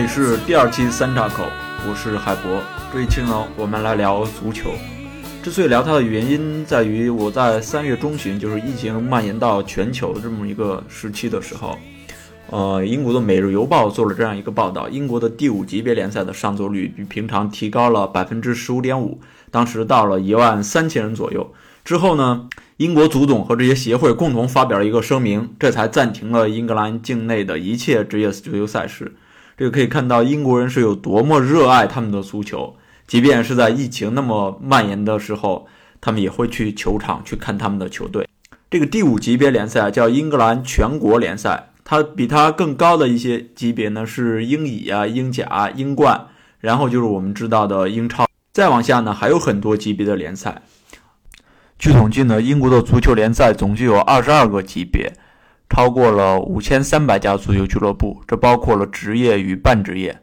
[0.00, 1.44] 这里是第二期三岔口，
[1.86, 2.62] 我是海博。
[2.90, 4.70] 这一期呢，我们来聊足球。
[5.42, 11.76] 之所以聊它的原因，在于我在三月中旬，就是疫情蔓延到全球这么一个时期的时候，
[12.48, 21.52] 呃，英国的《每日邮报》做了这样一个报道：英国的第五级别联赛的上座率比平常提高了百分之十五点五，当时到了一万三千人左右。
[21.84, 29.12] 之后呢，英国足总和这些协会共同发表了一个声明，这才暂停了英格兰境内的一切职业足球赛事。
[29.60, 32.74] 这个可以看到英国人是有多么热爱他们的足球，
[33.06, 35.68] 即便是在疫情那么蔓延的时候，
[36.00, 38.26] 他们也会去球场去看他们的球队。
[38.70, 46.28] 这个第五级别联赛叫英格兰全国联赛，它比它更高的一些级别呢是英乙啊、英甲、英冠，
[46.60, 48.26] 然后就是我们知道的英超。
[48.54, 50.62] 再往下呢还有很多级别的联赛。
[51.78, 55.12] 据统计呢，英国的足球联赛总计有二十二个级别。
[55.70, 60.20] 超过了五千三百家足球俱乐部，这包括了职业与半职业。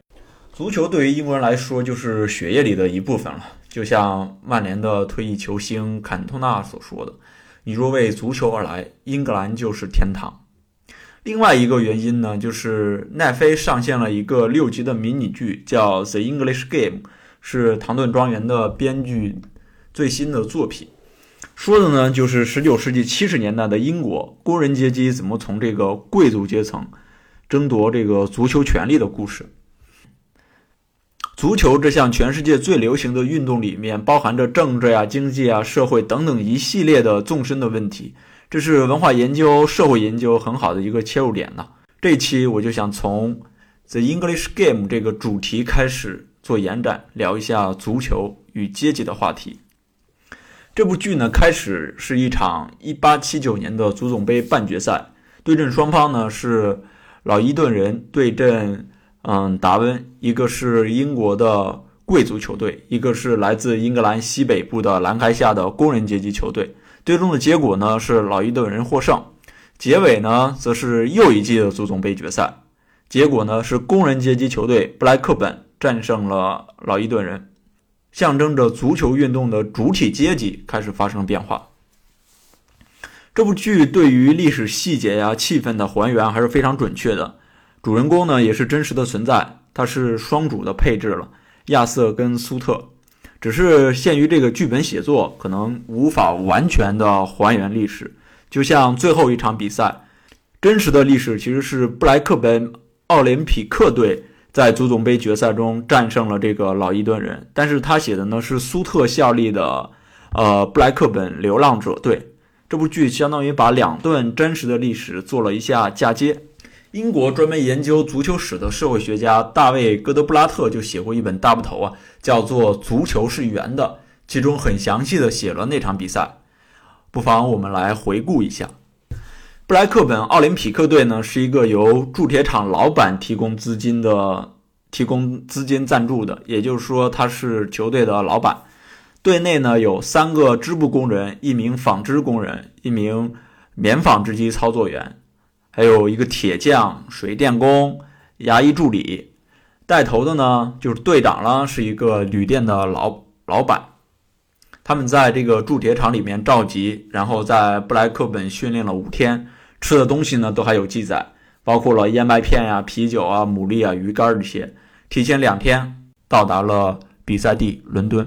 [0.52, 7.12] 足球对于英国人来说就是血液里的一部分了，就像曼联的退役球星坎通纳所说的
[7.64, 10.44] ：“你若为足球而来，英格兰就是天堂。”
[11.24, 17.00] 另外一个原因呢，就是奈飞上线了一个六集的迷你剧，叫《The English Game》，
[17.40, 19.40] 是唐顿庄园的编剧
[19.92, 20.88] 最新的作品。
[21.58, 26.86] 说的呢，就是十九世纪七十年代的英国工人阶级怎么从这个贵族阶层
[27.48, 29.44] 争夺这个足球权利的故事。
[31.36, 38.14] 足球这项全世界最流行的运动里面，包含着政治呀、经济啊、社会等等一系列的纵深的问题，
[38.48, 41.66] 这是文化研究、社会研究很好的一个切入点呢。
[42.00, 43.40] 这期我就想从
[43.90, 49.58] The English Game 这个主题开始做延展，聊一下足球与阶级的话题。
[50.78, 55.06] 这部剧呢，开始是一场1879年的足总杯半决赛，
[55.42, 56.78] 对阵双方呢是
[57.24, 58.88] 老伊顿人对阵
[59.22, 66.76] 嗯达温，一个是英国的贵族球队，一个是来自英格兰西北部的兰开夏的工人阶级球队。
[67.04, 69.20] 最终的结果呢是老伊顿人获胜。
[69.78, 72.54] 结尾呢则是又一季的足总杯决赛，
[73.08, 77.47] 结果呢是工人阶级球队布莱克本战胜了老伊顿人。
[78.18, 81.68] 象征着足球运动的主体阶级开始发生变化。
[83.32, 87.36] 这部剧对于历史细节呀、气氛的还原还是非常准确的。
[87.80, 91.30] 主人公呢也是真实的存在，他是双主的配置了，
[91.66, 92.88] 亚瑟跟苏特。
[93.40, 98.16] 只是限于这个剧本写作，可能无法完全的还原历史。
[98.50, 99.94] 就像最后一场比赛，
[100.60, 102.72] 真实的历史其实是布莱克本
[103.06, 104.24] 奥林匹克队。
[104.58, 109.88] 在足总杯决赛中战胜了这个老伊顿人，但是他写的呢是苏特效力的，
[110.32, 112.32] 呃布莱克本流浪者队。
[112.68, 116.42] 这部剧相当于把两段真实的历史做了一下嫁接。
[116.90, 123.84] 英国专门研究足球史的社会学家大卫·戈德布拉特就写过一本大部头啊，叫做《足球是圆的》，
[124.26, 126.38] 其中很详细的写了那场比赛。
[127.12, 128.68] 不妨我们来回顾一下。
[129.68, 134.52] 布莱克本奥林匹克队呢，是一个由铸铁厂老板提供资金的，
[134.90, 138.56] 提供资金赞助的，也就是说他是球队的老板。
[139.22, 143.34] 队内呢有三个织布工人，一名纺织工人，一名
[143.74, 145.18] 棉纺织机操作员，
[145.70, 148.00] 还有一个铁匠、水电工、
[148.38, 149.32] 牙医助理。
[149.86, 153.82] 带头的呢就是队长了，是一个旅店的老老板。
[154.84, 159.48] 他们在这个铸铁厂里面召集，然后在布莱克本训练了五天。
[159.80, 161.34] 吃的东西呢，都还有记载，
[161.68, 164.74] 包括了燕麦片呀、啤酒啊、牡蛎啊、鱼干这些。
[165.10, 168.26] 提前两天到达了比赛地伦敦。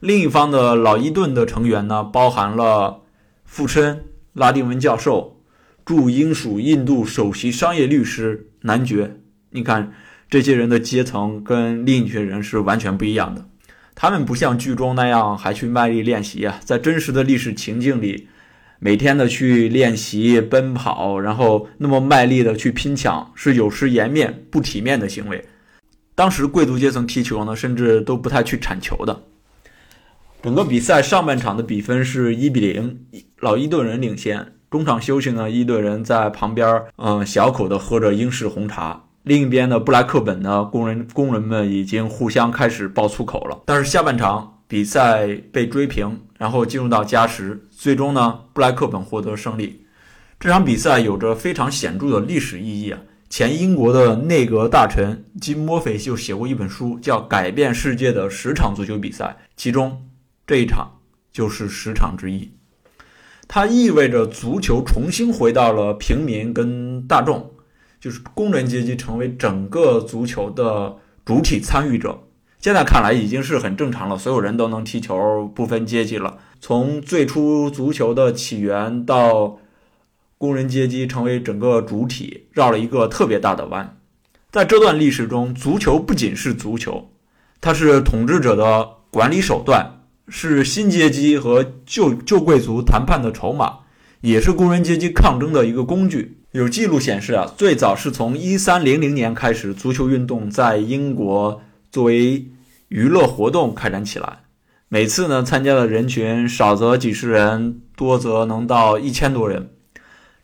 [0.00, 3.02] 另一方的老伊顿的成员呢，包含了
[3.44, 5.40] 富琛、拉丁文教授、
[5.84, 9.18] 驻英属印度首席商业律师男爵。
[9.50, 9.92] 你看，
[10.28, 13.46] 这些人的阶层跟另一群人是完全不一样的。
[13.94, 18.26] 他们不像剧中那样还去卖力练习啊，在真实的历史情境里。
[18.84, 25.42] 每天的去练习奔跑，然后那么卖力的去拼抢，是有失颜面、不体面的行为。
[26.14, 29.22] 当时贵族阶层踢球呢，甚至都不太去铲球的。
[30.42, 33.00] 整个比赛上半场的比分是一比零，
[33.40, 34.52] 老伊顿人领先。
[34.70, 39.04] 中场休息呢，伊顿人在旁边嗯小口的喝着英式红茶。
[39.22, 43.62] 另一边的布莱克本呢，工人工人们已经互相开始爆粗口了。
[43.64, 49.86] 但是下半场比赛被追平，然后进入到加时，最终呢，布莱克本获得胜利。
[50.40, 53.00] 这场比赛有着非常显著的历史意义啊！
[53.28, 60.08] 前英国的内阁大臣金·莫菲就写过一本书，叫《改变世界的十场足球比赛》，其中
[60.46, 61.00] 这一场
[61.32, 62.52] 就是十场之一。
[63.48, 67.50] 它意味着足球重新回到了平民跟大众。
[68.00, 70.94] 就是工人阶级成为整个足球的
[71.24, 72.18] 主体参与者，
[72.64, 76.38] 现在看来已经是很正常了，所有人都能踢球，不分阶级了。
[76.62, 79.58] 从最初足球的起源到
[80.38, 83.98] 工人阶级成为整个主体，绕了一个特别大的弯。
[84.50, 87.10] 在这段历史中，足球不仅是足球，
[87.60, 93.80] 它是统治者的管理手段，是新阶级和旧旧贵族谈判的筹码，
[94.22, 96.38] 也是工人阶级抗争的一个工具。
[96.52, 102.46] 有记录显示啊，最早是从一三零零年开始，足球运动在英国作为
[102.88, 104.40] 娱乐活动开展起来。
[104.88, 109.70] 每次呢，参加的人群少则几十人，多则能到一千多人。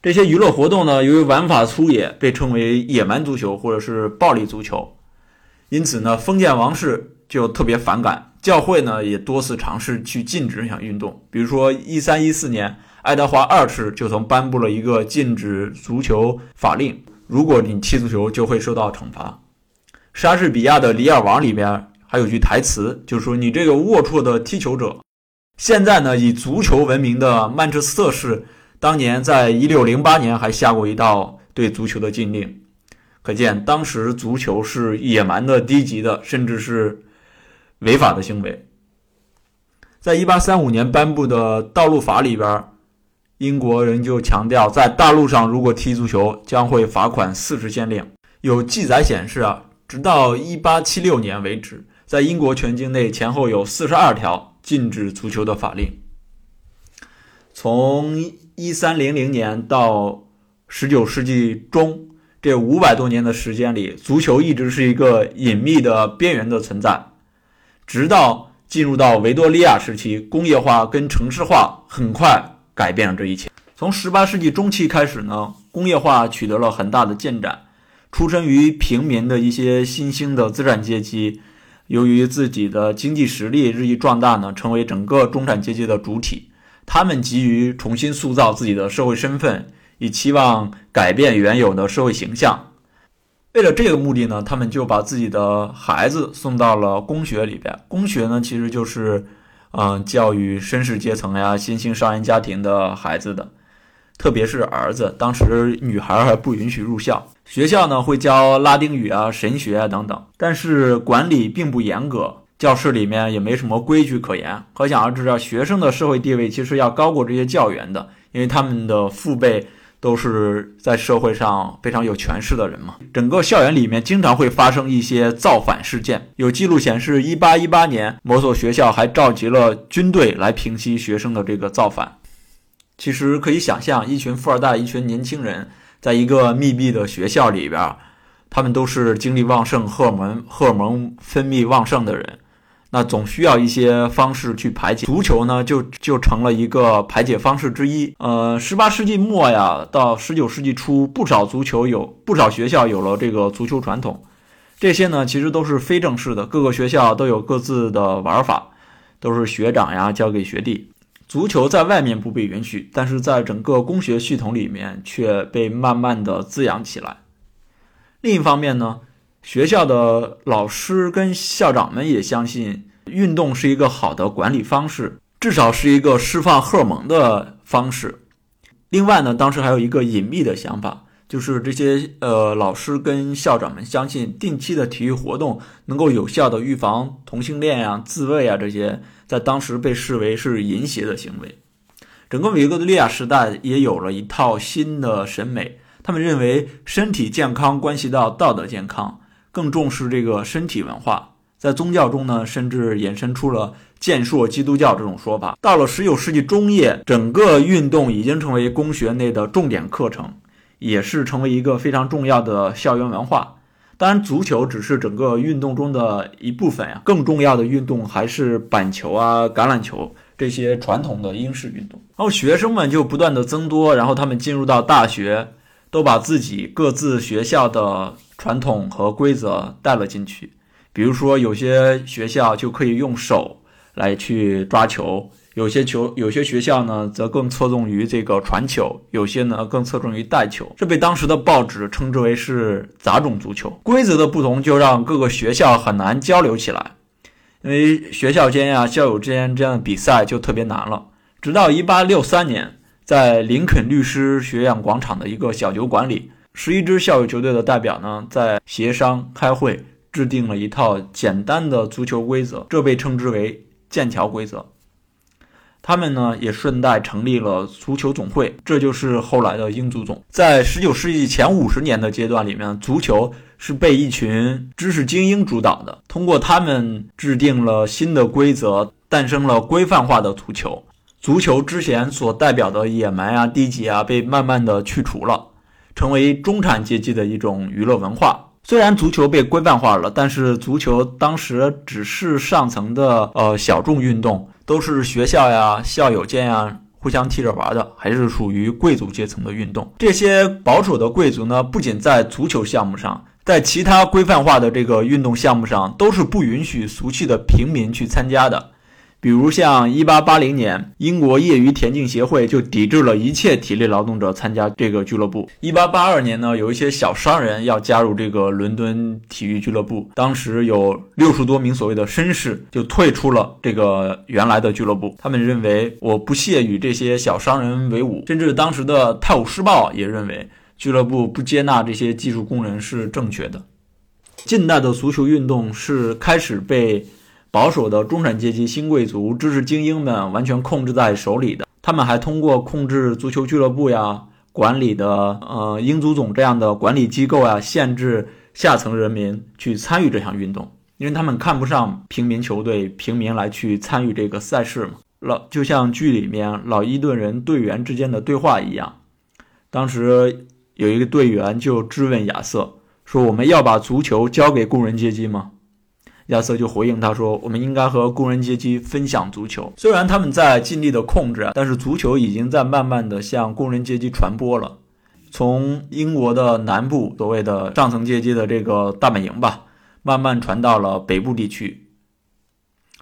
[0.03, 4.97] 这些娱乐活动呢，由于玩法粗野，被称为野蛮足球或者是暴力足球。
[5.69, 11.23] 因此呢，封建王室就特别反感，教会呢也多次尝试去禁止这项运动。
[11.31, 12.77] 比如说一三一四年。
[13.03, 19.41] 爱德华二世就曾颁布了一个禁止足球法令，如果你踢足球就会受到惩罚。
[20.13, 24.99] 莎士比亚的《李尔王》里边还有句台词，就是说你这个龌龊的踢球者。
[25.57, 28.45] 现在呢，以足球闻名的曼彻斯特市，
[28.81, 32.62] 当年在一六零八年还下过一道对足球的禁令，
[33.23, 37.05] 可见当时足球是野蛮的、低级的，甚至是
[37.79, 38.67] 违法的行为。
[40.01, 42.65] 在一八三五年颁布的道路法里边。
[43.39, 48.06] 英国人就强调，在大陆上如果踢足球将会罚款四十先令。
[48.43, 56.01] 有记载显示啊，直到一八七六年为止，在英国全境内前后有四十二条禁止足球的法令。
[57.55, 60.25] 从一三零零年到
[60.67, 62.09] 十九世纪中
[62.43, 67.01] 这五百多年的时间里，足球一直是一个隐秘的边缘的存在，
[67.87, 72.56] 直到进入到维多利亚时期，工业化跟城市化很快。
[72.75, 73.49] 改变了这一切。
[73.77, 77.67] 从十八世纪中期开始呢，工业化取得了很大的进展。
[78.11, 81.41] 出身于平民的一些新兴的资产阶级，
[81.91, 86.51] 由于自己的经济实力日益壮大呢，成为整个中产阶级的主体。
[86.87, 89.67] 他们急于重新塑造自己的社会身份，
[89.99, 92.73] 以期望改变原有的社会形象。
[93.55, 97.81] 为了这个目的呢，他们就把自己的孩子送到了公学里边。
[97.89, 99.27] 公学呢，其实就是。
[99.73, 103.53] 嗯，教育绅士阶层呀、新兴商人家庭的孩子的，
[104.20, 105.17] 特别是儿子。
[105.19, 114.62] 当时女孩还不允许入校，学校呢会教拉丁语啊、神学啊等等，但是管理并不严格，教室里面也没什么规矩可言。
[114.74, 119.67] 可想而知啊，学生的社会地位其实要高过这些教员的，因为他们的父辈。
[120.03, 122.94] 都是在社会上非常有权势的人嘛。
[123.12, 126.31] 整个校园里面经常会发生一些造反事件。
[126.36, 132.17] 有记录显示，一八一八年某所学校还召集了军队来平息学生的这个造反。
[133.01, 135.71] 其实可以想象，一群富二代，一群年轻人，
[136.03, 137.97] 在一个密闭的学校里边，
[138.51, 142.39] 他们都是精力旺盛、荷尔蒙荷尔蒙分泌旺盛的人。
[142.91, 148.15] 那总需要一些方式去排解，足球呢就就成了一个排解方式之一。
[148.19, 154.23] 呃，十八世纪末呀，到十九世纪初，不少足球有不少学校有了这个足球传统。
[154.79, 158.73] 这些呢其实都是非正式的，各个学校都有各自的玩法，
[159.19, 160.91] 都是学长呀教给学弟。
[161.31, 167.19] 足球在外面不被允许，但是在整个工学系统里面却被慢慢的滋养起来。
[168.20, 169.03] 另一方面呢。
[169.43, 178.27] 学校的老师跟校长们也相信，运动是一个好的管理方式，至少是一个释放荷尔蒙的方式。
[178.91, 191.60] 另外呢，当时还有一个隐秘的想法，就是这些呃老师跟校长们相信，定期的体育活动能够有效的预防同性恋呀、自慰啊这些，在当时被视为是淫邪的行为。
[192.29, 199.20] 整个维多利亚时代也有了一套新的审美，他们认为身体健康关系到道德健康。
[199.53, 205.56] 更重视这个身体文化，在宗教中呢，甚至衍生出了健硕基督教这种说法。
[205.60, 210.34] 到了十九世纪中叶，整个运动已经成为工学内的重点课程，
[210.81, 213.55] 也是成为一个非常重要的校园文化。
[213.96, 222.01] 当然，足球只是整个运动中的一部分呀，更重要的运动还是板球啊、橄榄球这些传统的英式运动。
[222.17, 225.49] 然后学生们就不断的增多，然后他们进入到大学，
[225.91, 230.55] 都把自己各自学校的传统和规则带了进去。
[230.94, 233.58] 比如说，有些学校就可以用手
[233.94, 235.31] 来去抓球。
[235.60, 240.74] 有些球，有些学校呢，则更侧重于这个传球；有些呢，更侧重于带球。
[240.74, 243.69] 这被当时的报纸称之为是杂种足球。
[243.82, 246.93] 规则的不同，就让各个学校很难交流起来，
[247.60, 251.08] 因为学校间呀、校友之间这样的比赛就特别难了。
[251.43, 264.64] 直到1863年，在林肯律师学院广场的一个小酒馆里，十一支校友球队的代表呢，在协商开会，制定了一套简单的足球规则，这被称之为剑桥规则。
[265.82, 270.22] 他们呢也顺带成立了足球总会，这就是后来的英足总。
[270.31, 280.84] 在十九世纪前五十年的阶段里面，足球是被一群知识精英主导的，通过他们制定了新的规则，诞生了规范化的足球。
[281.20, 285.49] 足球之前所代表的野蛮啊、低级啊，被慢慢的去除了，
[285.94, 288.50] 成为中产阶级的一种娱乐文化。
[288.62, 294.48] 虽然足球被规范化了，但是足球当时只是上层的呃小众运动。
[294.67, 299.93] 都是学校呀、校友间呀互相踢着玩的，还是属于贵族阶层的运动。
[299.98, 308.70] 这些保守的贵族呢，不仅在足球项目上，在其他规范化的这个运动项目上，都是不允许俗气的平民去参加的。
[309.22, 315.46] 比如像1880年，英国业余田径协会就抵制了一切体力劳动者参加这个俱乐部。
[315.60, 325.15] 1882年呢，有一些小商人要加入这个伦敦体育俱乐部，当时有六十多名所谓的绅士就退出了这个原来的俱乐部。
[325.19, 330.48] 他们认为我不屑与这些小商人为伍，甚至当时的《泰晤士报》也认为
[330.79, 333.62] 俱乐部不接纳这些技术工人是正确的。
[334.46, 337.05] 近代的足球运动是开始被。
[337.53, 345.09] 保守的中产阶级、新贵族、知识精英们完全控制在手里的，他们还通过控制足球俱乐部呀、管理的
[345.41, 354.93] 呃英足总这样的管理机构呀，限制下层人民去参与这项运动，因为他们看不上平民球队、平民来去参与这个赛事嘛。
[355.19, 359.01] 老就像剧里面老伊顿人队员之间的对话一样，
[359.71, 365.51] 当时有一个队员就质问亚瑟说：“我们要把足球交给工人阶级吗？”
[366.31, 369.72] 亚瑟就回应他说：“我们应该和工人阶级分享足球。
[369.77, 374.79] 虽然他们在尽力的控制，但是足球已经在慢慢的向工人阶级传播了。
[375.32, 379.65] 从英国的南部所谓的上层阶级的这个大本营吧，
[380.03, 381.89] 慢慢传到了北部地区。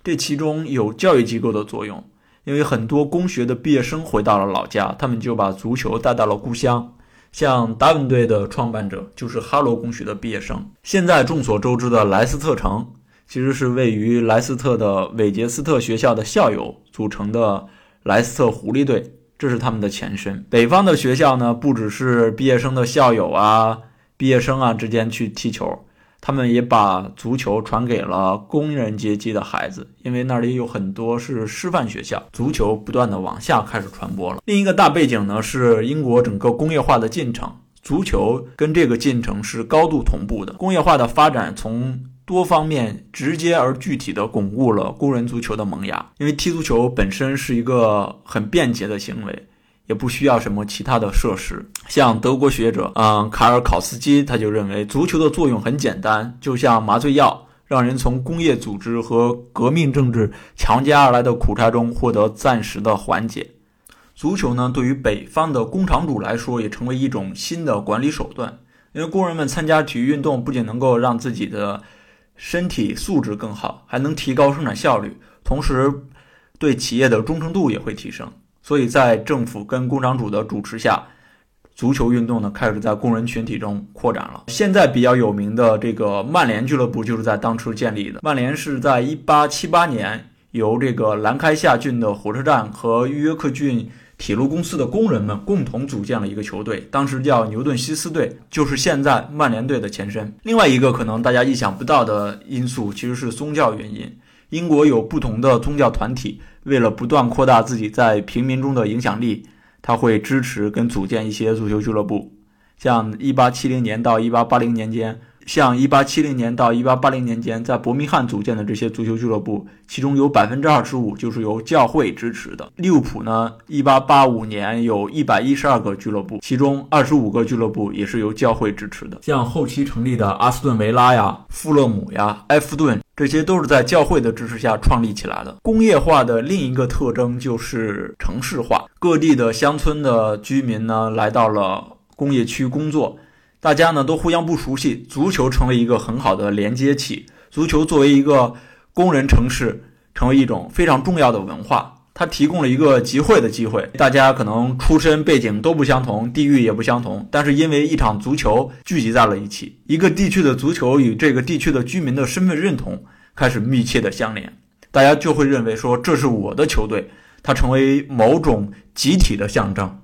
[0.03, 2.03] 这其中有教育机构的作用，
[2.45, 6.95] 因为很多工学的毕业生回到了老家，他们就把足球带到了故乡。
[7.31, 10.71] 像达文队的创办者就是哈罗公学的毕业生。
[10.83, 12.87] 现在众所周知的莱斯特城。”
[13.29, 17.67] 其实是位于莱斯特的韦杰斯特学校的校友组成的
[18.03, 20.43] 莱斯特狐狸队，这是他们的前身。
[20.49, 23.81] 北方的学校呢，不只是毕业生的校友啊、
[24.17, 25.85] 毕业生啊之间去踢球，
[26.23, 34.41] 他们也把足球传给了工人阶级的孩子，因为那里有很多是师范学校，足球不断的往下开始传播了。
[34.47, 40.55] 另一个大背景呢，是英国整个工业化的进程，足球跟这个进程是高度同步的。
[40.55, 49.49] 工业化的发展从多方面直接而具体地巩固了工人足球的萌芽，因为踢足球本身是一个很便捷的行为，
[49.87, 51.67] 也不需要什么其他的设施。
[51.89, 63.53] 像德国学者，嗯，卡尔考斯基他就认为，足球的作用很简单，就像麻醉药，让人从工业组织和革命政治强加而来的苦差中获得暂时的缓解。
[64.15, 68.59] 足球呢，对于北方的工厂主来说，也成为一种新的管理手段，
[68.93, 71.83] 因为工人们参加体育运动，不仅能够让自己的
[72.39, 75.15] 身体素质更好，还能提高生产效率，
[75.45, 75.93] 同时
[76.59, 78.27] 对企业的忠诚度也会提升。
[78.63, 81.03] 所以在政府跟工厂主的主持下，
[81.75, 84.45] 足球运动呢开始在工人群体中扩展了。
[84.47, 88.21] 现在比较有名的这个曼联俱乐部就是在当初建立的。
[88.23, 93.91] 曼联是在1878年由这个兰开夏郡的火车站和约克郡。
[94.19, 100.35] 铁路公司的工人们共同组建了一个球队，当时叫牛顿西斯队，就是现在曼联队的前身。
[100.43, 104.19] 另外一个可能大家意想不到的因素，其实是宗教原因。
[104.51, 109.47] 英国有不同的宗教团体，为了不断扩大自己在平民中的影响力，
[109.81, 112.35] 他会支持跟组建一些足球俱乐部。
[112.77, 122.71] 像1870年到1880年间，像1870年到1880年间在伯明翰组建的这些足球俱乐部，其中有百分之二十五就是由教会支持的。
[122.77, 129.21] 利物浦呢，1885年有一百一十二个俱乐部，其中二十五个俱乐部也是由教会支持的。
[129.23, 135.57] 像后期成立的阿斯顿维拉呀、富勒姆呀、埃弗顿，这些都是在教会的支持下创立起来的。
[135.63, 141.83] 工业化的另一个特征就是城市化，各地的乡村的居民呢，来到了
[142.15, 143.17] 工业区工作。
[143.61, 147.27] 大家呢都互相不熟悉，足球成为一个很好的连接器。
[147.51, 148.55] 足球作为一个
[148.93, 149.83] 工人城市，
[150.15, 151.95] 成为一种非常重要的文化。
[152.15, 153.89] 它提供了一个集会的机会。
[153.97, 159.81] 大家可能出身背景都不相同，地域也不相同，但是因为一场足球聚集在了一起。
[159.87, 164.53] 一个地区的足球与这个地区的居民的身份认同开始密切的相连，
[164.91, 167.11] 大家就会认为说这是我的球队，
[167.43, 170.01] 它成为某种集体的象征。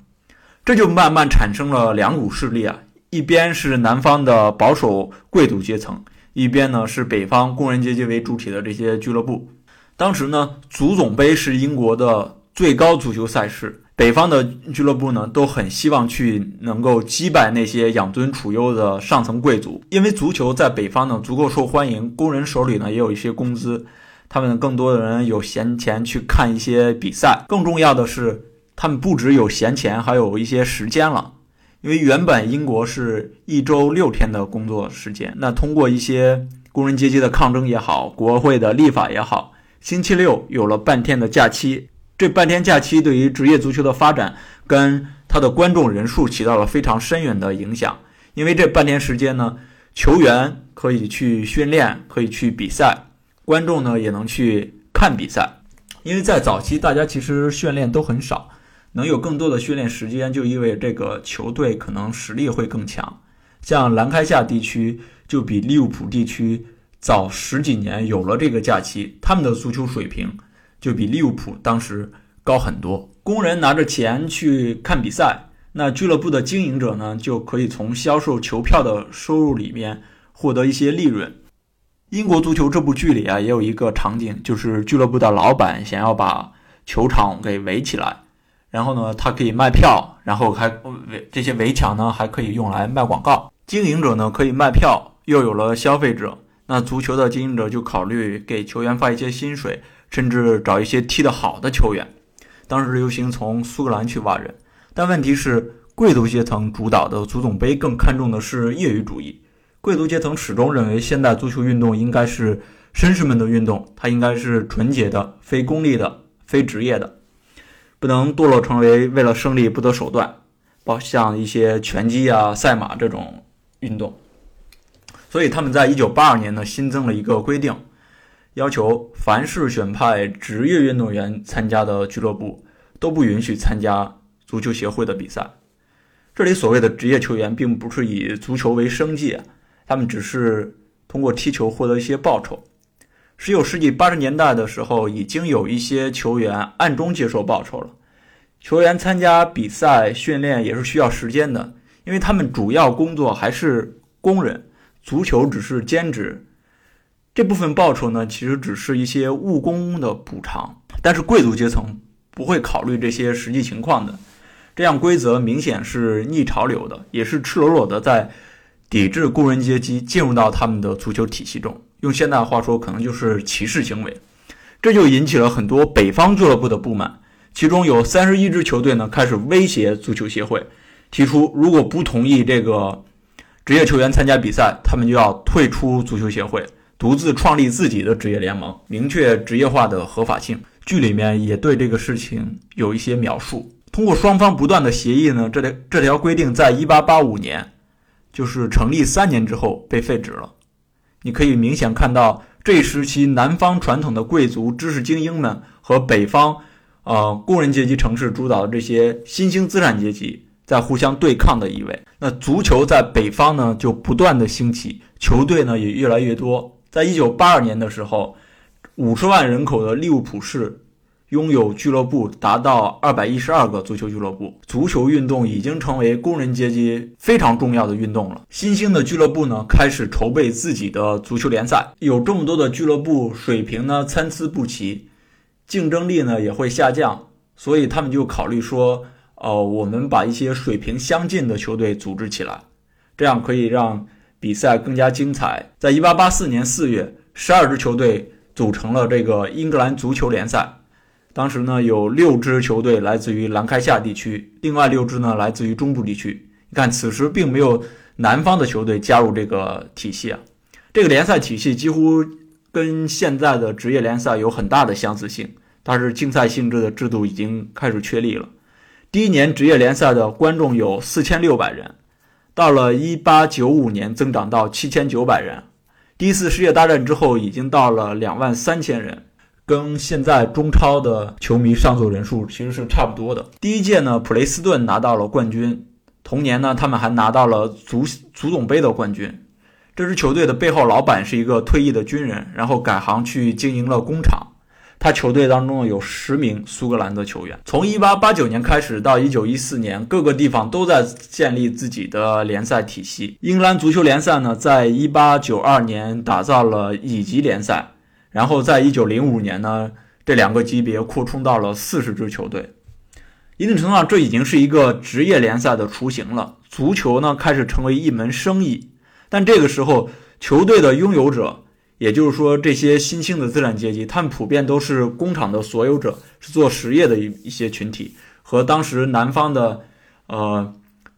[0.64, 2.78] 这就慢慢产生了两股势力啊。
[3.14, 6.02] 一边是南方的保守贵族阶层，
[6.33, 9.49] 一边呢是北方工人阶级为主体的这些俱乐部。
[9.97, 23.87] 当时呢，足总杯是英国的最高足球赛事，北方的俱乐部呢都很希望去能够击败那些养尊处优的上层贵族，因为足球在北方呢足够受欢迎，工人手里呢也有一些工资，
[24.28, 27.44] 他们更多的人有闲钱去看一些比赛。
[27.49, 31.34] 更重要的是，他们不只有闲钱，还有一些时间了。
[31.85, 41.91] 因为原本英国是一周六天的工作时间，那通过一些工人阶级的抗争也好，国会的立法也好，星期六有了半天的假期。
[42.17, 44.35] 这半天假期对于职业足球的发展
[44.67, 47.99] 跟它的观众人数起到了非常深远的影响。
[48.33, 49.59] 因为这半天时间呢，
[49.95, 53.09] 球员可以去训练，可以去比赛，
[53.45, 55.61] 观众呢也能去看比赛。
[56.03, 58.49] 因为在早期，大家其实训练都很少。
[58.95, 63.21] 能有更多的训练时间，就意味这个球队可能实力会更强。
[63.61, 66.67] 像兰开夏地区就比利物浦地区
[66.99, 70.39] 早十几年有了这个假期，他们的足球水平
[70.80, 73.11] 就比利物浦当时高很多。
[73.23, 80.02] 工人拿着钱去看比赛，那俱乐部的经营者呢就可以从销售球票的收入里面
[80.33, 81.35] 获得一些利润。
[82.11, 86.52] 英国足球这部剧里啊，也有一个场景，就是俱乐部的老板想要把
[86.87, 88.24] 球场给围起来。
[88.75, 90.67] 然后呢，它可以卖票，然后还
[91.08, 93.52] 围这些围墙呢，还可以用来卖广告。
[93.69, 102.04] 经营者呢可以卖票，又有了消费者，那足球的经营者就考虑给球员发一些薪水，甚至找一些踢得好的球员。
[102.67, 104.52] 当时流行从苏格兰去挖人，
[104.93, 109.41] 但问题是贵族阶层主导的足总杯更看重的是业余主义。
[109.80, 112.60] 贵族阶层始终认为现代足球运动应该是
[112.93, 117.21] 绅士们的运动，它应该是纯洁的、非功利的、非职业的。
[118.04, 120.43] 不能堕落成为为了胜利不择手段，
[120.84, 123.43] 包像一些拳击啊、赛马这种
[123.80, 124.14] 运动。
[125.30, 127.75] 所以他们在一九八二年呢新增了一个规定，
[128.52, 132.62] 要求凡是选派职业运动员参加的俱乐部
[133.00, 135.52] 都不允许参加足球协会的比赛。
[136.34, 139.38] 这里所谓的职业球员，并不是以足球为生计，
[139.86, 140.76] 他们只是
[141.08, 142.64] 通过踢球获得一些报酬。
[143.47, 147.91] 十九世纪八十年代的时候，已经有一些球员暗中接受报酬了。
[148.59, 154.67] 球员参加比赛、训练也是需要时间的，因为他们主要工作还是工人，
[155.02, 156.47] 足球只是兼职。
[157.35, 160.80] 这部分报酬呢，其实只是一些务工的补偿。
[161.02, 161.85] 但是贵族阶层
[162.30, 164.19] 不会考虑这些实际情况的，
[164.75, 168.30] 这样规则明显是逆潮流的，也是赤裸裸的在
[168.89, 171.78] 抵制工人阶级进入到他们的足球体系中。
[172.04, 174.14] 用现代话说，可能就是歧视行为，
[174.82, 177.21] 这就引起了很多北方俱乐部的不满。
[177.54, 180.67] 其中有三十一支球队呢，开始威胁足球协会，
[181.10, 183.02] 提出如果不同意这个
[183.64, 186.67] 职业球员参加比赛，他们就要退出足球协会，
[186.99, 190.60] 独自创立自己的职业联盟，明确职业化的合法性。
[190.84, 193.73] 剧里面也对这个事情有一些描述。
[193.90, 197.73] 通过双方不断的协议呢，这条这条规定在一八八五年，
[198.30, 200.52] 就是成立三年之后被废止了。
[201.25, 206.58] 你可以明显看到，这一时期南方传统的贵族、知识精英们和北方，
[207.04, 211.99] 呃，工人阶级城市主导的这些新兴资产阶级在互相对抗的意味。
[212.19, 216.78] 那足球在北方呢，就不断的兴起，球队呢也越来越多。
[216.91, 218.37] 在一九八二年的时候，
[218.97, 220.78] 五十万人口的利物浦市。
[221.34, 228.42] 拥有俱乐部达到二百一十二个足球俱乐部，足球运动已经成为工人阶级非常重要的运动了。
[228.50, 231.88] 新兴的俱乐部呢，开始筹备自己的足球联赛。
[231.99, 235.08] 有这么多的俱乐部，水平呢参差不齐，
[235.66, 239.02] 竞争力呢也会下降，所以他们就考虑说，
[239.34, 242.60] 呃，我们把一些水平相近的球队组织起来，
[243.16, 244.06] 这样可以让
[244.38, 245.73] 比赛更加精彩。
[245.80, 250.75] 在1884年4月，十二支球队组成了这个英格兰足球联赛。
[251.34, 256.49] 当时呢，有六支球队来自于兰开夏地区，另外六支呢来自于中部地区。
[256.70, 257.82] 你看，此时并没有
[258.16, 260.38] 南方的球队加入这个体系啊。
[260.92, 262.25] 这个联赛体系几乎
[262.70, 268.49] 跟现在的职业联赛有很大的相似性，但是竞赛性质的制度已经开始确立了。
[269.10, 271.97] 第一年职业联赛的观众有四千六百人，
[272.54, 275.64] 到了一八九五年增长到七千九百人。
[276.16, 279.25] 第一次世界大战之后已经到了两万三千人，
[279.67, 283.47] 跟现在中超的球迷上座人数其实是差不多的。
[283.61, 285.87] 第一届呢，普雷斯顿拿到了冠军，
[286.23, 289.41] 同年呢，他们还拿到了足足总杯的冠军。
[289.97, 294.49] 这支球队的背后老板是一个退役的军人，然后改行去经营了工厂。
[294.99, 297.59] 他球队当中有十名苏格兰的球员。
[297.65, 303.37] 从1889年开始到1914年，各个地方都在建立自己的联赛体系。
[303.41, 307.89] 英格兰足球联赛呢，在1892年打造了乙级联赛，
[308.34, 309.92] 然后在1905年呢，
[310.26, 312.75] 这两个级别扩充到了四十支球队。
[313.58, 316.56] 一定程度上，这已经是一个职业联赛的雏形了。
[316.68, 318.90] 足球呢，开始成为一门生意。
[319.28, 321.60] 但这个时候，球队的拥有者。
[321.99, 329.82] 也就是说，这些新兴的资产阶级，他们普遍都是工厂的所有者，是做实业的一一些群体，和当时南方的，
[330.26, 330.75] 呃，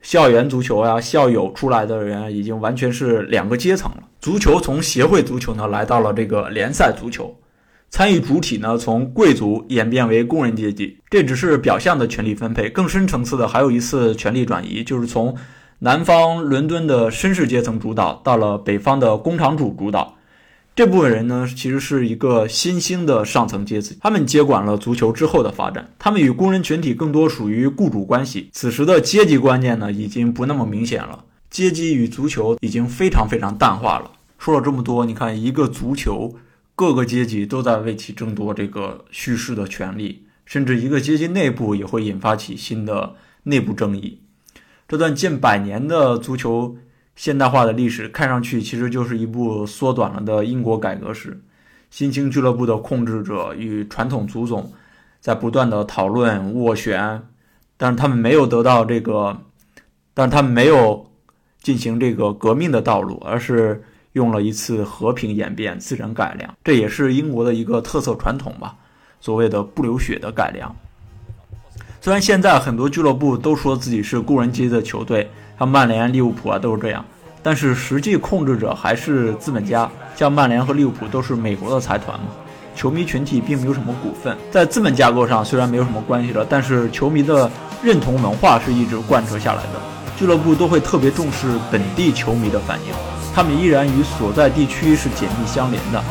[0.06, 4.04] 校园足球呀、校友出来的人，已经完全是两个阶层了。
[4.20, 7.34] 足球从协会足球呢，来到了这个联赛足球，
[7.90, 15.34] 参与主体呢，从贵族演变为工人阶级，这只是表象的权力分配，更深层次的还有一次权力转移，就是从
[15.80, 20.15] 南方伦敦的绅士阶层主导，到了北方的工厂主主导。
[20.76, 25.90] 这部分人呢，其实是一个新兴的上层阶级，他们接管了足球之后的发展。
[25.98, 28.50] 他们与工人群体更多属于雇主关系。
[28.52, 34.10] 此时的阶级观念呢，已经不那么明显了，阶级与足球已经非常非常淡化了。
[34.38, 36.34] 说了这么多，你看一个足球，
[36.74, 44.20] 各个阶级都在为其争夺这个叙事的权利，甚至一个阶级内部也会引发起新的内部争议。
[44.86, 46.76] 这段近百年的足球。
[47.16, 51.40] 现代化的历史看上去其实就是一部缩短了的英国改革史，
[51.90, 54.70] 新兴俱乐部的控制者与传统足总
[55.18, 57.22] 在不断的讨论斡旋，
[57.78, 59.40] 但是他们没有得到这个，
[60.12, 61.10] 但是他们没有
[61.62, 68.76] 进行这个革命的道路，而是用了一次和平演变、自然改良，这也是英国的一个特色传统吧，
[69.20, 70.76] 所谓的不流血的改良。
[72.02, 75.30] 虽然现在很多俱乐部都说自己是工人阶级的球队。
[75.58, 77.02] 像曼联、利物浦啊，都是这样，
[77.42, 79.88] 但是实际控制者还是资本家。
[80.14, 82.26] 像曼联和利物浦都是美国的财团嘛，
[82.74, 84.36] 球迷群体并没有什么股份。
[84.50, 87.50] 在资本架构上虽然没有什么关系了，但是球迷的
[87.82, 89.80] 认同文化是一直贯彻下来的。
[90.18, 92.94] 俱乐部都会特别重视本地球迷的反应，
[93.34, 96.02] 他们依然与所在地区是紧密相连的。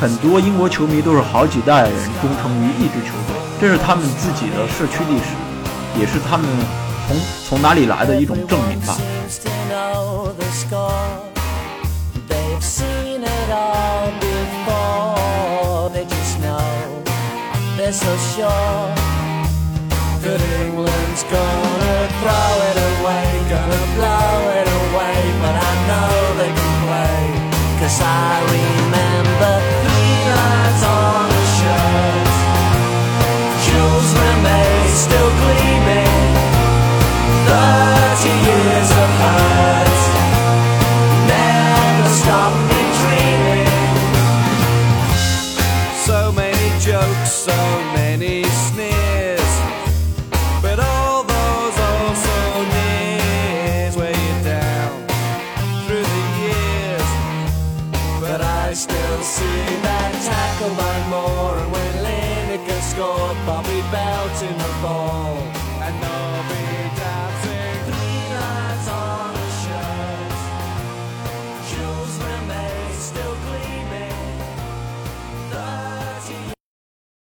[0.00, 6.46] 很多英国球迷都是好几代人忠诚于一支球队，这是他们自己的社区历史，也是他们。
[7.07, 8.97] 从从哪里来的一种证明吧。
[12.33, 13.63] still see that